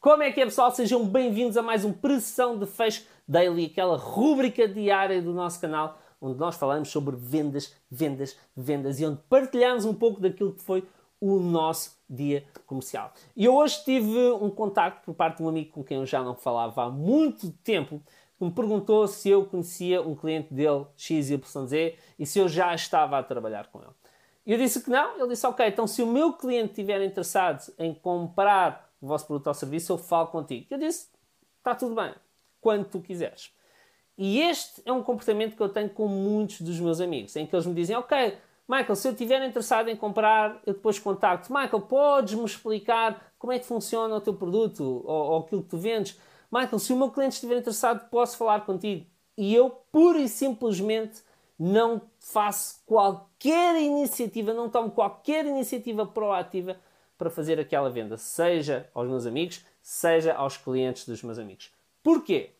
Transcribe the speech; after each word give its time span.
Como 0.00 0.22
é 0.22 0.32
que 0.32 0.40
é, 0.40 0.46
pessoal? 0.46 0.70
Sejam 0.70 1.04
bem-vindos 1.04 1.58
a 1.58 1.62
mais 1.62 1.84
um 1.84 1.92
Pressão 1.92 2.58
de 2.58 2.64
Fecho 2.64 3.06
Daily, 3.28 3.66
aquela 3.66 3.98
rúbrica 3.98 4.66
diária 4.66 5.20
do 5.20 5.34
nosso 5.34 5.60
canal, 5.60 5.98
onde 6.18 6.38
nós 6.38 6.56
falamos 6.56 6.88
sobre 6.88 7.14
vendas, 7.16 7.74
vendas, 7.90 8.34
vendas 8.56 8.98
e 8.98 9.04
onde 9.04 9.20
partilhamos 9.28 9.84
um 9.84 9.92
pouco 9.92 10.18
daquilo 10.18 10.54
que 10.54 10.62
foi 10.62 10.88
o 11.20 11.38
nosso 11.38 11.98
dia 12.08 12.46
comercial. 12.64 13.12
E 13.36 13.44
eu 13.44 13.54
hoje 13.54 13.84
tive 13.84 14.30
um 14.40 14.48
contacto 14.48 15.04
por 15.04 15.14
parte 15.14 15.36
de 15.36 15.42
um 15.42 15.50
amigo 15.50 15.70
com 15.70 15.84
quem 15.84 15.98
eu 15.98 16.06
já 16.06 16.24
não 16.24 16.34
falava 16.34 16.84
há 16.84 16.88
muito 16.88 17.52
tempo, 17.62 18.02
que 18.38 18.44
me 18.46 18.50
perguntou 18.50 19.06
se 19.06 19.28
eu 19.28 19.44
conhecia 19.44 20.00
um 20.00 20.14
cliente 20.14 20.54
dele, 20.54 20.86
XYZ, 20.96 21.42
e 22.18 22.24
se 22.24 22.38
eu 22.38 22.48
já 22.48 22.74
estava 22.74 23.18
a 23.18 23.22
trabalhar 23.22 23.66
com 23.66 23.80
ele. 23.82 23.92
Eu 24.46 24.56
disse 24.56 24.82
que 24.82 24.88
não, 24.88 25.18
ele 25.18 25.28
disse, 25.28 25.46
ok, 25.46 25.66
então 25.66 25.86
se 25.86 26.02
o 26.02 26.06
meu 26.06 26.32
cliente 26.32 26.70
estiver 26.70 27.04
interessado 27.04 27.70
em 27.78 27.92
comprar 27.92 28.89
o 29.00 29.06
vosso 29.06 29.26
produto 29.26 29.46
ou 29.46 29.54
serviço, 29.54 29.92
eu 29.92 29.98
falo 29.98 30.28
contigo. 30.28 30.66
Eu 30.70 30.78
disse, 30.78 31.08
está 31.58 31.74
tudo 31.74 31.94
bem, 31.94 32.14
quando 32.60 32.84
tu 32.86 33.00
quiseres. 33.00 33.52
E 34.16 34.40
este 34.40 34.82
é 34.84 34.92
um 34.92 35.02
comportamento 35.02 35.56
que 35.56 35.62
eu 35.62 35.68
tenho 35.68 35.88
com 35.90 36.06
muitos 36.06 36.60
dos 36.60 36.78
meus 36.78 37.00
amigos, 37.00 37.34
em 37.36 37.46
que 37.46 37.54
eles 37.54 37.66
me 37.66 37.74
dizem, 37.74 37.96
ok, 37.96 38.36
Michael, 38.68 38.94
se 38.94 39.08
eu 39.08 39.12
estiver 39.12 39.44
interessado 39.44 39.88
em 39.88 39.96
comprar, 39.96 40.60
eu 40.64 40.74
depois 40.74 40.98
contacto. 40.98 41.52
Michael, 41.52 41.82
podes-me 41.82 42.44
explicar 42.44 43.32
como 43.36 43.52
é 43.52 43.58
que 43.58 43.64
funciona 43.64 44.14
o 44.14 44.20
teu 44.20 44.34
produto 44.34 44.84
ou, 44.84 45.32
ou 45.32 45.38
aquilo 45.40 45.62
que 45.62 45.70
tu 45.70 45.78
vendes? 45.78 46.16
Michael, 46.52 46.78
se 46.78 46.92
o 46.92 46.96
meu 46.96 47.10
cliente 47.10 47.34
estiver 47.34 47.56
interessado, 47.56 48.08
posso 48.10 48.36
falar 48.36 48.64
contigo. 48.64 49.06
E 49.36 49.54
eu, 49.54 49.70
pura 49.70 50.18
e 50.18 50.28
simplesmente, 50.28 51.22
não 51.58 52.02
faço 52.18 52.80
qualquer 52.86 53.80
iniciativa, 53.80 54.54
não 54.54 54.68
tomo 54.68 54.90
qualquer 54.90 55.46
iniciativa 55.46 56.06
proativa 56.06 56.76
para 57.20 57.28
fazer 57.28 57.60
aquela 57.60 57.90
venda, 57.90 58.16
seja 58.16 58.88
aos 58.94 59.06
meus 59.06 59.26
amigos, 59.26 59.62
seja 59.82 60.32
aos 60.32 60.56
clientes 60.56 61.04
dos 61.04 61.22
meus 61.22 61.38
amigos. 61.38 61.70
Porquê? 62.02 62.52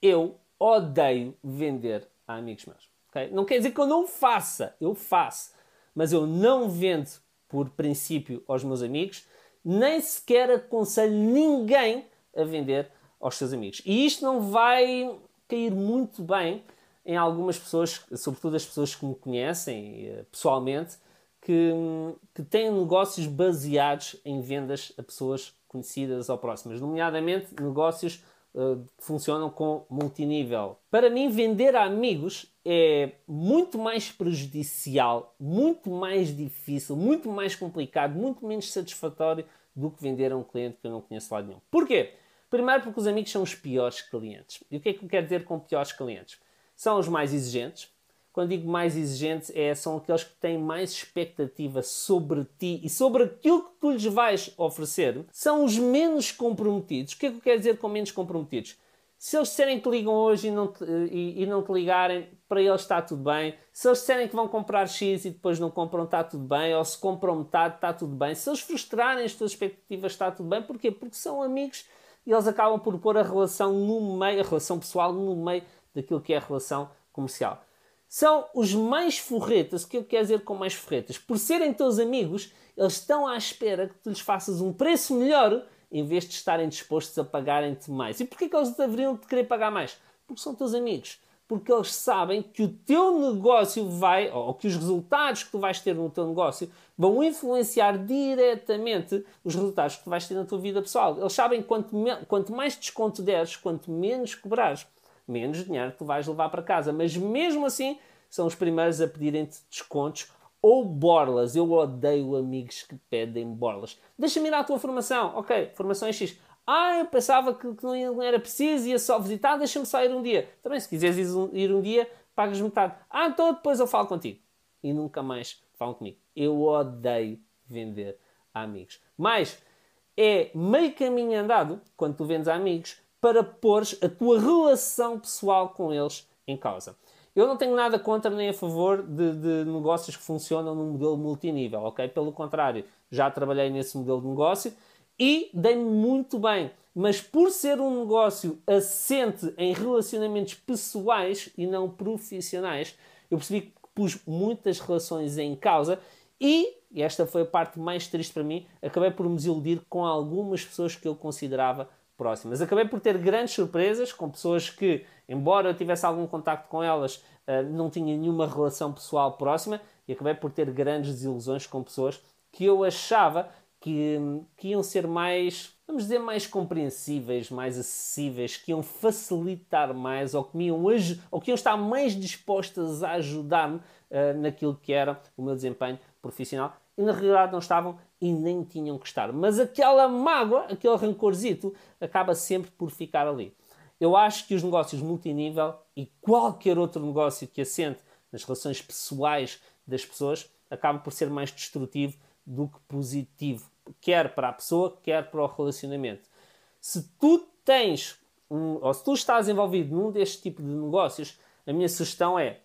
Eu 0.00 0.36
odeio 0.58 1.36
vender 1.44 2.08
a 2.26 2.36
amigos 2.36 2.64
meus. 2.64 2.88
Okay? 3.10 3.28
Não 3.28 3.44
quer 3.44 3.58
dizer 3.58 3.72
que 3.72 3.78
eu 3.78 3.86
não 3.86 4.06
faça, 4.06 4.74
eu 4.80 4.94
faço, 4.94 5.52
mas 5.94 6.14
eu 6.14 6.26
não 6.26 6.70
vendo 6.70 7.10
por 7.46 7.68
princípio 7.68 8.42
aos 8.48 8.64
meus 8.64 8.82
amigos, 8.82 9.26
nem 9.62 10.00
sequer 10.00 10.50
aconselho 10.50 11.12
ninguém 11.12 12.06
a 12.34 12.44
vender 12.44 12.90
aos 13.20 13.36
seus 13.36 13.52
amigos. 13.52 13.82
E 13.84 14.06
isto 14.06 14.24
não 14.24 14.50
vai 14.50 15.14
cair 15.46 15.70
muito 15.70 16.22
bem 16.22 16.64
em 17.04 17.18
algumas 17.18 17.58
pessoas, 17.58 18.02
sobretudo 18.16 18.56
as 18.56 18.64
pessoas 18.64 18.94
que 18.94 19.04
me 19.04 19.14
conhecem 19.14 20.06
eh, 20.06 20.24
pessoalmente, 20.32 20.96
que, 21.42 21.72
que 22.34 22.42
têm 22.42 22.70
negócios 22.70 23.26
baseados 23.26 24.16
em 24.24 24.40
vendas 24.40 24.92
a 24.96 25.02
pessoas 25.02 25.54
conhecidas 25.68 26.28
ou 26.28 26.38
próximas, 26.38 26.80
nomeadamente 26.80 27.48
negócios 27.60 28.22
uh, 28.54 28.76
que 28.96 29.04
funcionam 29.04 29.50
com 29.50 29.84
multinível. 29.90 30.78
Para 30.90 31.10
mim, 31.10 31.28
vender 31.28 31.74
a 31.74 31.84
amigos 31.84 32.46
é 32.64 33.12
muito 33.26 33.76
mais 33.76 34.10
prejudicial, 34.10 35.34
muito 35.38 35.90
mais 35.90 36.34
difícil, 36.34 36.94
muito 36.94 37.28
mais 37.28 37.56
complicado, 37.56 38.14
muito 38.14 38.46
menos 38.46 38.72
satisfatório 38.72 39.44
do 39.74 39.90
que 39.90 40.00
vender 40.00 40.30
a 40.30 40.36
um 40.36 40.44
cliente 40.44 40.78
que 40.80 40.86
eu 40.86 40.92
não 40.92 41.00
conheço 41.00 41.34
lá 41.34 41.42
nenhum. 41.42 41.60
Porquê? 41.70 42.14
Primeiro 42.48 42.82
porque 42.82 43.00
os 43.00 43.06
amigos 43.06 43.32
são 43.32 43.42
os 43.42 43.54
piores 43.54 44.00
clientes. 44.02 44.62
E 44.70 44.76
o 44.76 44.80
que 44.80 44.90
é 44.90 44.92
que 44.92 45.04
eu 45.04 45.08
quero 45.08 45.24
dizer 45.24 45.44
com 45.44 45.58
piores 45.58 45.90
clientes? 45.90 46.38
São 46.76 46.98
os 46.98 47.08
mais 47.08 47.32
exigentes, 47.32 47.91
quando 48.32 48.48
digo 48.48 48.68
mais 48.68 48.96
exigentes, 48.96 49.52
é, 49.54 49.74
são 49.74 49.98
aqueles 49.98 50.24
que 50.24 50.34
têm 50.36 50.58
mais 50.58 50.90
expectativa 50.90 51.82
sobre 51.82 52.46
ti 52.58 52.80
e 52.82 52.88
sobre 52.88 53.24
aquilo 53.24 53.62
que 53.62 53.70
tu 53.78 53.90
lhes 53.90 54.04
vais 54.04 54.52
oferecer. 54.56 55.24
São 55.30 55.64
os 55.64 55.78
menos 55.78 56.32
comprometidos. 56.32 57.12
O 57.12 57.18
que 57.18 57.26
é 57.26 57.30
que 57.30 57.36
eu 57.36 57.40
quero 57.42 57.58
dizer 57.58 57.78
com 57.78 57.88
menos 57.88 58.10
comprometidos? 58.10 58.78
Se 59.18 59.36
eles 59.36 59.48
disserem 59.48 59.78
que 59.78 59.88
ligam 59.88 60.14
hoje 60.14 60.48
e 60.48 60.50
não, 60.50 60.66
te, 60.66 60.82
e, 60.84 61.42
e 61.42 61.46
não 61.46 61.62
te 61.62 61.70
ligarem, 61.70 62.26
para 62.48 62.60
eles 62.60 62.80
está 62.80 63.00
tudo 63.02 63.22
bem. 63.22 63.54
Se 63.72 63.86
eles 63.86 63.98
disserem 63.98 64.26
que 64.26 64.34
vão 64.34 64.48
comprar 64.48 64.88
X 64.88 65.26
e 65.26 65.30
depois 65.30 65.60
não 65.60 65.70
compram, 65.70 66.04
está 66.04 66.24
tudo 66.24 66.44
bem. 66.44 66.74
Ou 66.74 66.84
se 66.84 66.98
compram 66.98 67.36
metade, 67.36 67.76
está 67.76 67.92
tudo 67.92 68.16
bem. 68.16 68.34
Se 68.34 68.48
eles 68.48 68.60
frustrarem 68.60 69.24
as 69.24 69.34
tuas 69.34 69.52
expectativas, 69.52 70.12
está 70.12 70.30
tudo 70.30 70.48
bem. 70.48 70.62
Porquê? 70.62 70.90
Porque 70.90 71.14
são 71.14 71.42
amigos 71.42 71.84
e 72.26 72.32
eles 72.32 72.48
acabam 72.48 72.80
por 72.80 72.98
pôr 72.98 73.18
a 73.18 73.22
relação 73.22 73.72
no 73.72 74.18
meio, 74.18 74.40
a 74.40 74.44
relação 74.44 74.78
pessoal 74.78 75.12
no 75.12 75.36
meio 75.36 75.62
daquilo 75.94 76.20
que 76.20 76.32
é 76.32 76.38
a 76.38 76.40
relação 76.40 76.90
comercial 77.12 77.62
são 78.12 78.44
os 78.52 78.74
mais 78.74 79.16
forretas. 79.16 79.84
O 79.84 79.88
que 79.88 79.96
eu 79.96 80.04
quero 80.04 80.24
dizer 80.24 80.44
com 80.44 80.54
mais 80.54 80.74
forretas? 80.74 81.16
Por 81.16 81.38
serem 81.38 81.72
teus 81.72 81.98
amigos, 81.98 82.52
eles 82.76 82.92
estão 82.92 83.26
à 83.26 83.38
espera 83.38 83.88
que 83.88 83.94
tu 83.94 84.10
lhes 84.10 84.20
faças 84.20 84.60
um 84.60 84.70
preço 84.70 85.14
melhor 85.14 85.64
em 85.90 86.04
vez 86.04 86.26
de 86.26 86.34
estarem 86.34 86.68
dispostos 86.68 87.18
a 87.18 87.24
pagarem-te 87.24 87.90
mais. 87.90 88.20
E 88.20 88.26
porquê 88.26 88.50
que 88.50 88.54
eles 88.54 88.76
deveriam 88.76 89.16
te 89.16 89.26
querer 89.26 89.44
pagar 89.44 89.70
mais? 89.70 89.96
Porque 90.26 90.42
são 90.42 90.54
teus 90.54 90.74
amigos. 90.74 91.22
Porque 91.48 91.72
eles 91.72 91.94
sabem 91.94 92.42
que 92.42 92.62
o 92.62 92.68
teu 92.68 93.32
negócio 93.32 93.88
vai, 93.88 94.30
ou 94.30 94.52
que 94.52 94.66
os 94.66 94.76
resultados 94.76 95.44
que 95.44 95.50
tu 95.50 95.58
vais 95.58 95.80
ter 95.80 95.94
no 95.94 96.10
teu 96.10 96.26
negócio, 96.26 96.70
vão 96.98 97.24
influenciar 97.24 97.96
diretamente 97.96 99.24
os 99.42 99.54
resultados 99.54 99.96
que 99.96 100.04
tu 100.04 100.10
vais 100.10 100.28
ter 100.28 100.34
na 100.34 100.44
tua 100.44 100.58
vida 100.58 100.82
pessoal. 100.82 101.18
Eles 101.18 101.32
sabem 101.32 101.62
que 101.62 101.68
quanto, 101.68 101.96
quanto 102.28 102.52
mais 102.52 102.76
desconto 102.76 103.22
deres, 103.22 103.56
quanto 103.56 103.90
menos 103.90 104.34
cobrares 104.34 104.86
menos 105.32 105.64
dinheiro 105.64 105.94
tu 105.96 106.04
vais 106.04 106.26
levar 106.26 106.48
para 106.50 106.62
casa. 106.62 106.92
Mas 106.92 107.16
mesmo 107.16 107.66
assim, 107.66 107.98
são 108.28 108.46
os 108.46 108.54
primeiros 108.54 109.00
a 109.00 109.08
pedirem-te 109.08 109.58
descontos 109.70 110.30
ou 110.60 110.84
borlas. 110.84 111.56
Eu 111.56 111.70
odeio 111.72 112.36
amigos 112.36 112.82
que 112.82 112.94
pedem 113.10 113.46
borlas. 113.46 113.98
Deixa-me 114.18 114.48
ir 114.48 114.54
à 114.54 114.62
tua 114.62 114.78
formação. 114.78 115.32
Ok, 115.36 115.72
formação 115.74 116.08
é 116.08 116.12
X. 116.12 116.38
Ah, 116.66 116.98
eu 116.98 117.06
pensava 117.06 117.54
que, 117.54 117.74
que 117.74 117.82
não 117.82 118.22
era 118.22 118.38
preciso, 118.38 118.86
ia 118.86 118.98
só 118.98 119.18
visitar, 119.18 119.56
deixa-me 119.56 119.84
só 119.84 120.02
ir 120.04 120.14
um 120.14 120.22
dia. 120.22 120.48
Também, 120.62 120.78
se 120.78 120.88
quiseres 120.88 121.34
um, 121.34 121.50
ir 121.52 121.74
um 121.74 121.82
dia, 121.82 122.08
pagas 122.36 122.60
metade. 122.60 122.94
Ah, 123.10 123.26
então 123.26 123.52
depois 123.52 123.80
eu 123.80 123.86
falo 123.86 124.06
contigo. 124.06 124.38
E 124.82 124.92
nunca 124.92 125.22
mais 125.22 125.60
falam 125.74 125.94
comigo. 125.94 126.18
Eu 126.36 126.62
odeio 126.62 127.40
vender 127.66 128.16
a 128.54 128.62
amigos. 128.62 129.00
Mas 129.18 129.60
é 130.16 130.50
meio 130.54 130.94
caminho 130.94 131.38
andado, 131.38 131.80
quando 131.96 132.16
tu 132.16 132.24
vendes 132.24 132.46
a 132.46 132.54
amigos, 132.54 133.01
para 133.22 133.44
pôr 133.44 133.84
a 134.02 134.08
tua 134.08 134.40
relação 134.40 135.20
pessoal 135.20 135.68
com 135.68 135.94
eles 135.94 136.28
em 136.44 136.56
causa. 136.56 136.96
Eu 137.36 137.46
não 137.46 137.56
tenho 137.56 137.74
nada 137.76 137.96
contra 137.96 138.30
nem 138.32 138.48
a 138.48 138.52
favor 138.52 139.00
de, 139.00 139.32
de, 139.34 139.64
negócios 139.64 140.16
que 140.16 140.22
funcionam 140.22 140.74
num 140.74 140.90
modelo 140.90 141.16
multinível, 141.16 141.82
ok? 141.82 142.08
Pelo 142.08 142.32
contrário, 142.32 142.84
já 143.10 143.30
trabalhei 143.30 143.70
nesse 143.70 143.96
modelo 143.96 144.20
de 144.20 144.26
negócio 144.26 144.72
e 145.16 145.48
dei-me 145.54 145.84
muito 145.84 146.36
bem. 146.36 146.72
Mas 146.92 147.22
por 147.22 147.50
ser 147.50 147.80
um 147.80 148.00
negócio 148.00 148.58
assente 148.66 149.54
em 149.56 149.72
relacionamentos 149.72 150.54
pessoais 150.54 151.48
e 151.56 151.64
não 151.64 151.88
profissionais, 151.88 152.98
eu 153.30 153.38
percebi 153.38 153.62
que 153.62 153.72
pus 153.94 154.18
muitas 154.26 154.80
relações 154.80 155.38
em 155.38 155.54
causa 155.54 155.98
e, 156.40 156.76
e 156.90 157.00
esta 157.02 157.24
foi 157.24 157.42
a 157.42 157.46
parte 157.46 157.78
mais 157.78 158.08
triste 158.08 158.34
para 158.34 158.42
mim, 158.42 158.66
acabei 158.82 159.12
por 159.12 159.28
me 159.28 159.36
desiludir 159.36 159.80
com 159.88 160.04
algumas 160.04 160.64
pessoas 160.64 160.96
que 160.96 161.06
eu 161.06 161.14
considerava 161.14 161.88
próximas. 162.22 162.62
Acabei 162.62 162.84
por 162.84 163.00
ter 163.00 163.18
grandes 163.18 163.52
surpresas 163.52 164.12
com 164.12 164.30
pessoas 164.30 164.70
que, 164.70 165.04
embora 165.28 165.68
eu 165.68 165.74
tivesse 165.74 166.06
algum 166.06 166.26
contacto 166.26 166.68
com 166.68 166.80
elas, 166.80 167.22
eh, 167.48 167.62
não 167.64 167.90
tinha 167.90 168.16
nenhuma 168.16 168.46
relação 168.46 168.92
pessoal 168.92 169.32
próxima 169.32 169.80
e 170.06 170.12
acabei 170.12 170.34
por 170.34 170.52
ter 170.52 170.70
grandes 170.70 171.10
desilusões 171.10 171.66
com 171.66 171.82
pessoas 171.82 172.22
que 172.52 172.64
eu 172.64 172.84
achava 172.84 173.48
que, 173.80 174.16
que 174.56 174.68
iam 174.68 174.82
ser 174.82 175.08
mais, 175.08 175.74
vamos 175.84 176.04
dizer, 176.04 176.20
mais 176.20 176.46
compreensíveis, 176.46 177.50
mais 177.50 177.76
acessíveis, 177.76 178.56
que 178.56 178.70
iam 178.70 178.82
facilitar 178.82 179.92
mais 179.92 180.34
ou 180.34 180.44
que, 180.44 180.56
iam, 180.58 180.80
ou 181.30 181.40
que 181.40 181.50
iam 181.50 181.56
estar 181.56 181.76
mais 181.76 182.14
dispostas 182.14 183.02
a 183.02 183.12
ajudar-me 183.14 183.78
uh, 183.78 184.38
naquilo 184.40 184.78
que 184.80 184.92
era 184.92 185.20
o 185.36 185.42
meu 185.42 185.56
desempenho 185.56 185.98
profissional 186.20 186.76
e 186.96 187.02
na 187.02 187.12
realidade 187.12 187.52
não 187.52 187.58
estavam 187.58 187.98
e 188.20 188.30
nem 188.30 188.62
tinham 188.62 188.98
que 188.98 189.06
estar. 189.06 189.32
Mas 189.32 189.58
aquela 189.58 190.08
mágoa, 190.08 190.66
aquele 190.66 190.96
rancorzito, 190.96 191.74
acaba 192.00 192.34
sempre 192.34 192.70
por 192.70 192.90
ficar 192.90 193.26
ali. 193.26 193.54
Eu 193.98 194.16
acho 194.16 194.46
que 194.46 194.54
os 194.54 194.62
negócios 194.62 195.00
multinível 195.00 195.74
e 195.96 196.06
qualquer 196.20 196.78
outro 196.78 197.04
negócio 197.04 197.46
que 197.46 197.60
assente 197.60 198.00
nas 198.30 198.42
relações 198.44 198.82
pessoais 198.82 199.60
das 199.86 200.04
pessoas 200.04 200.50
acaba 200.70 200.98
por 200.98 201.12
ser 201.12 201.30
mais 201.30 201.50
destrutivo 201.52 202.16
do 202.44 202.68
que 202.68 202.78
positivo, 202.88 203.70
quer 204.00 204.34
para 204.34 204.48
a 204.48 204.52
pessoa, 204.52 204.98
quer 205.02 205.30
para 205.30 205.42
o 205.42 205.46
relacionamento. 205.46 206.28
Se 206.80 207.02
tu 207.20 207.46
tens, 207.64 208.18
um, 208.50 208.78
ou 208.80 208.92
se 208.92 209.04
tu 209.04 209.12
estás 209.12 209.48
envolvido 209.48 209.94
num 209.94 210.10
deste 210.10 210.42
tipo 210.42 210.62
de 210.62 210.68
negócios, 210.68 211.38
a 211.66 211.72
minha 211.72 211.88
sugestão 211.88 212.38
é 212.38 212.60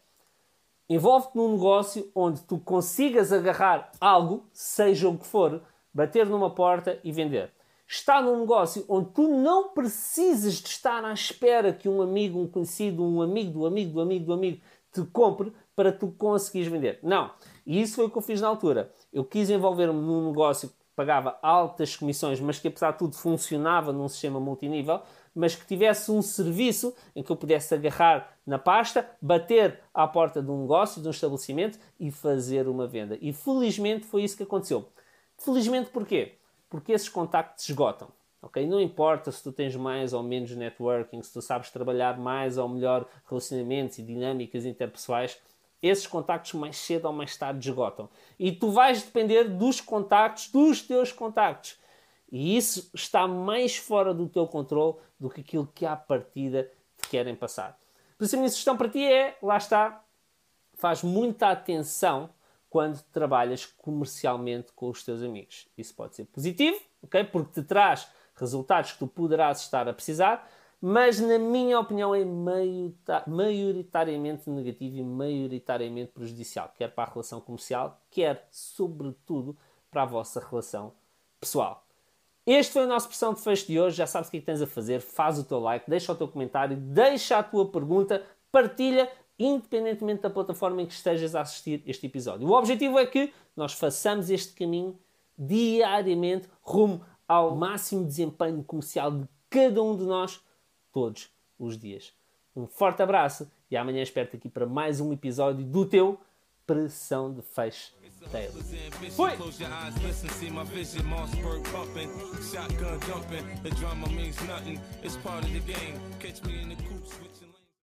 Envolve-te 0.89 1.35
num 1.35 1.53
negócio 1.53 2.09
onde 2.15 2.41
tu 2.41 2.57
consigas 2.59 3.33
agarrar 3.33 3.91
algo, 3.99 4.45
seja 4.53 5.09
o 5.09 5.17
que 5.17 5.25
for, 5.25 5.61
bater 5.93 6.25
numa 6.25 6.49
porta 6.49 6.99
e 7.03 7.11
vender. 7.11 7.51
Está 7.85 8.21
num 8.21 8.39
negócio 8.39 8.85
onde 8.87 9.09
tu 9.11 9.27
não 9.27 9.69
precisas 9.69 10.55
de 10.55 10.67
estar 10.67 11.03
à 11.03 11.13
espera 11.13 11.73
que 11.73 11.89
um 11.89 12.01
amigo, 12.01 12.39
um 12.39 12.47
conhecido, 12.47 13.03
um 13.03 13.21
amigo 13.21 13.51
do 13.51 13.65
amigo 13.65 13.93
do 13.93 14.01
amigo 14.01 14.25
do 14.25 14.33
amigo 14.33 14.61
te 14.93 15.03
compre 15.11 15.51
para 15.75 15.91
tu 15.91 16.07
conseguires 16.17 16.71
vender. 16.71 16.99
Não. 17.03 17.31
E 17.65 17.81
isso 17.81 17.95
foi 17.95 18.05
o 18.05 18.09
que 18.09 18.17
eu 18.17 18.21
fiz 18.21 18.39
na 18.39 18.47
altura. 18.47 18.91
Eu 19.11 19.25
quis 19.25 19.49
envolver-me 19.49 19.99
num 19.99 20.27
negócio 20.27 20.71
pagava 20.97 21.37
altas 21.43 21.95
comissões, 21.95 22.39
mas 22.39 22.57
que 22.57 22.67
apesar 22.67 22.89
de 22.89 22.97
tudo 22.97 23.15
funcionava 23.15 23.93
num 23.93 24.07
sistema 24.09 24.39
multinível, 24.39 24.99
mas 25.37 25.55
que 25.55 25.65
tivesse 25.65 26.11
um 26.11 26.21
serviço 26.21 26.95
em 27.15 27.21
que 27.21 27.31
eu 27.31 27.35
pudesse 27.35 27.73
agarrar 27.73 28.35
na 28.45 28.57
pasta, 28.57 29.07
bater 29.21 29.79
à 29.93 30.07
porta 30.07 30.41
de 30.41 30.49
um 30.49 30.61
negócio, 30.61 31.01
de 31.01 31.07
um 31.07 31.11
estabelecimento 31.11 31.77
e 31.99 32.09
fazer 32.09 32.67
uma 32.67 32.87
venda. 32.87 33.17
E 33.21 33.31
felizmente 33.31 34.05
foi 34.05 34.23
isso 34.23 34.35
que 34.35 34.43
aconteceu. 34.43 34.89
Felizmente 35.37 35.91
porquê? 35.91 36.33
Porque 36.67 36.91
esses 36.91 37.07
contactos 37.07 37.69
esgotam. 37.69 38.07
Okay? 38.41 38.65
Não 38.65 38.81
importa 38.81 39.31
se 39.31 39.43
tu 39.43 39.51
tens 39.51 39.75
mais 39.75 40.11
ou 40.11 40.23
menos 40.23 40.55
networking, 40.55 41.21
se 41.21 41.31
tu 41.31 41.41
sabes 41.41 41.69
trabalhar 41.69 42.17
mais 42.17 42.57
ou 42.57 42.67
melhor 42.67 43.05
relacionamentos 43.29 43.99
e 43.99 44.03
dinâmicas 44.03 44.65
interpessoais, 44.65 45.37
esses 45.83 46.07
contactos 46.07 46.53
mais 46.53 46.77
cedo 46.77 47.05
ou 47.05 47.13
mais 47.13 47.37
tarde 47.37 47.69
esgotam. 47.69 48.09
E 48.39 48.51
tu 48.51 48.71
vais 48.71 49.03
depender 49.03 49.43
dos 49.43 49.79
contactos, 49.79 50.49
dos 50.49 50.81
teus 50.81 51.11
contactos. 51.11 51.77
E 52.31 52.57
isso 52.57 52.89
está 52.93 53.27
mais 53.27 53.77
fora 53.77 54.13
do 54.13 54.27
teu 54.27 54.47
controle 54.47 54.97
do 55.19 55.29
que 55.29 55.41
aquilo 55.41 55.69
que 55.73 55.85
à 55.85 55.95
partida 55.95 56.69
te 56.97 57.09
querem 57.09 57.35
passar. 57.35 57.79
Por 58.17 58.25
isso 58.25 58.35
a 58.35 58.39
minha 58.39 58.49
sugestão 58.49 58.75
para 58.75 58.89
ti 58.89 59.03
é, 59.03 59.37
lá 59.41 59.57
está, 59.57 60.03
faz 60.73 61.03
muita 61.03 61.49
atenção 61.49 62.29
quando 62.69 63.01
trabalhas 63.11 63.65
comercialmente 63.65 64.71
com 64.73 64.89
os 64.89 65.03
teus 65.03 65.23
amigos. 65.23 65.67
Isso 65.77 65.93
pode 65.95 66.15
ser 66.15 66.25
positivo, 66.25 66.79
ok? 67.01 67.23
Porque 67.23 67.61
te 67.61 67.63
traz 67.65 68.07
resultados 68.35 68.91
que 68.91 68.99
tu 68.99 69.07
poderás 69.07 69.61
estar 69.61 69.87
a 69.87 69.93
precisar, 69.93 70.49
mas 70.79 71.19
na 71.19 71.39
minha 71.39 71.79
opinião 71.79 72.13
é 72.13 72.23
maioritariamente 73.25 74.49
negativo 74.49 74.97
e 74.97 75.03
maioritariamente 75.03 76.11
prejudicial, 76.11 76.71
quer 76.77 76.93
para 76.93 77.09
a 77.09 77.13
relação 77.13 77.41
comercial, 77.41 77.99
quer, 78.11 78.47
sobretudo, 78.51 79.57
para 79.89 80.03
a 80.03 80.05
vossa 80.05 80.39
relação 80.39 80.93
pessoal. 81.39 81.86
Este 82.47 82.71
foi 82.71 82.85
o 82.85 82.87
nosso 82.87 83.09
pressão 83.09 83.33
de 83.33 83.41
fecho 83.41 83.67
de 83.67 83.77
hoje. 83.77 83.97
Já 83.97 84.07
sabes 84.07 84.29
o 84.29 84.31
que, 84.31 84.37
é 84.37 84.39
que 84.39 84.45
tens 84.45 84.61
a 84.61 84.65
fazer. 84.65 85.01
Faz 85.01 85.37
o 85.37 85.43
teu 85.43 85.59
like, 85.59 85.89
deixa 85.89 86.13
o 86.13 86.15
teu 86.15 86.29
comentário, 86.29 86.77
deixa 86.77 87.37
a 87.37 87.43
tua 87.43 87.69
pergunta, 87.69 88.23
partilha, 88.49 89.11
independentemente 89.37 90.21
da 90.21 90.29
plataforma 90.29 90.81
em 90.81 90.85
que 90.85 90.93
estejas 90.93 91.35
a 91.35 91.41
assistir 91.41 91.83
este 91.85 92.05
episódio. 92.05 92.47
O 92.47 92.53
objetivo 92.53 92.97
é 92.97 93.05
que 93.05 93.33
nós 93.53 93.73
façamos 93.73 94.29
este 94.29 94.53
caminho 94.53 94.97
diariamente 95.37 96.47
rumo 96.61 97.03
ao 97.27 97.53
máximo 97.53 98.05
desempenho 98.05 98.63
comercial 98.63 99.11
de 99.11 99.27
cada 99.49 99.83
um 99.83 99.97
de 99.97 100.05
nós 100.05 100.39
todos 100.93 101.29
os 101.59 101.77
dias. 101.77 102.13
Um 102.55 102.65
forte 102.65 103.01
abraço 103.01 103.51
e 103.69 103.75
amanhã 103.75 104.01
espero-te 104.01 104.37
aqui 104.37 104.47
para 104.47 104.65
mais 104.65 105.01
um 105.01 105.11
episódio 105.11 105.65
do 105.65 105.85
teu 105.85 106.17
Pressão 106.65 107.33
de 107.33 107.41
Fecho 107.41 107.91
Daily. 108.31 108.61
Fui! 109.09 109.31
Shotgun 112.51 112.99
dumping, 113.07 113.45
the 113.63 113.69
drama 113.71 114.09
means 114.09 114.41
nothing. 114.47 114.79
It's 115.03 115.17
part 115.17 115.43
of 115.43 115.53
the 115.53 115.59
game. 115.59 115.99
Catch 116.19 116.43
me 116.43 116.61
in 116.61 116.69
the 116.69 116.75
coop 116.75 117.05
switching. 117.07 117.46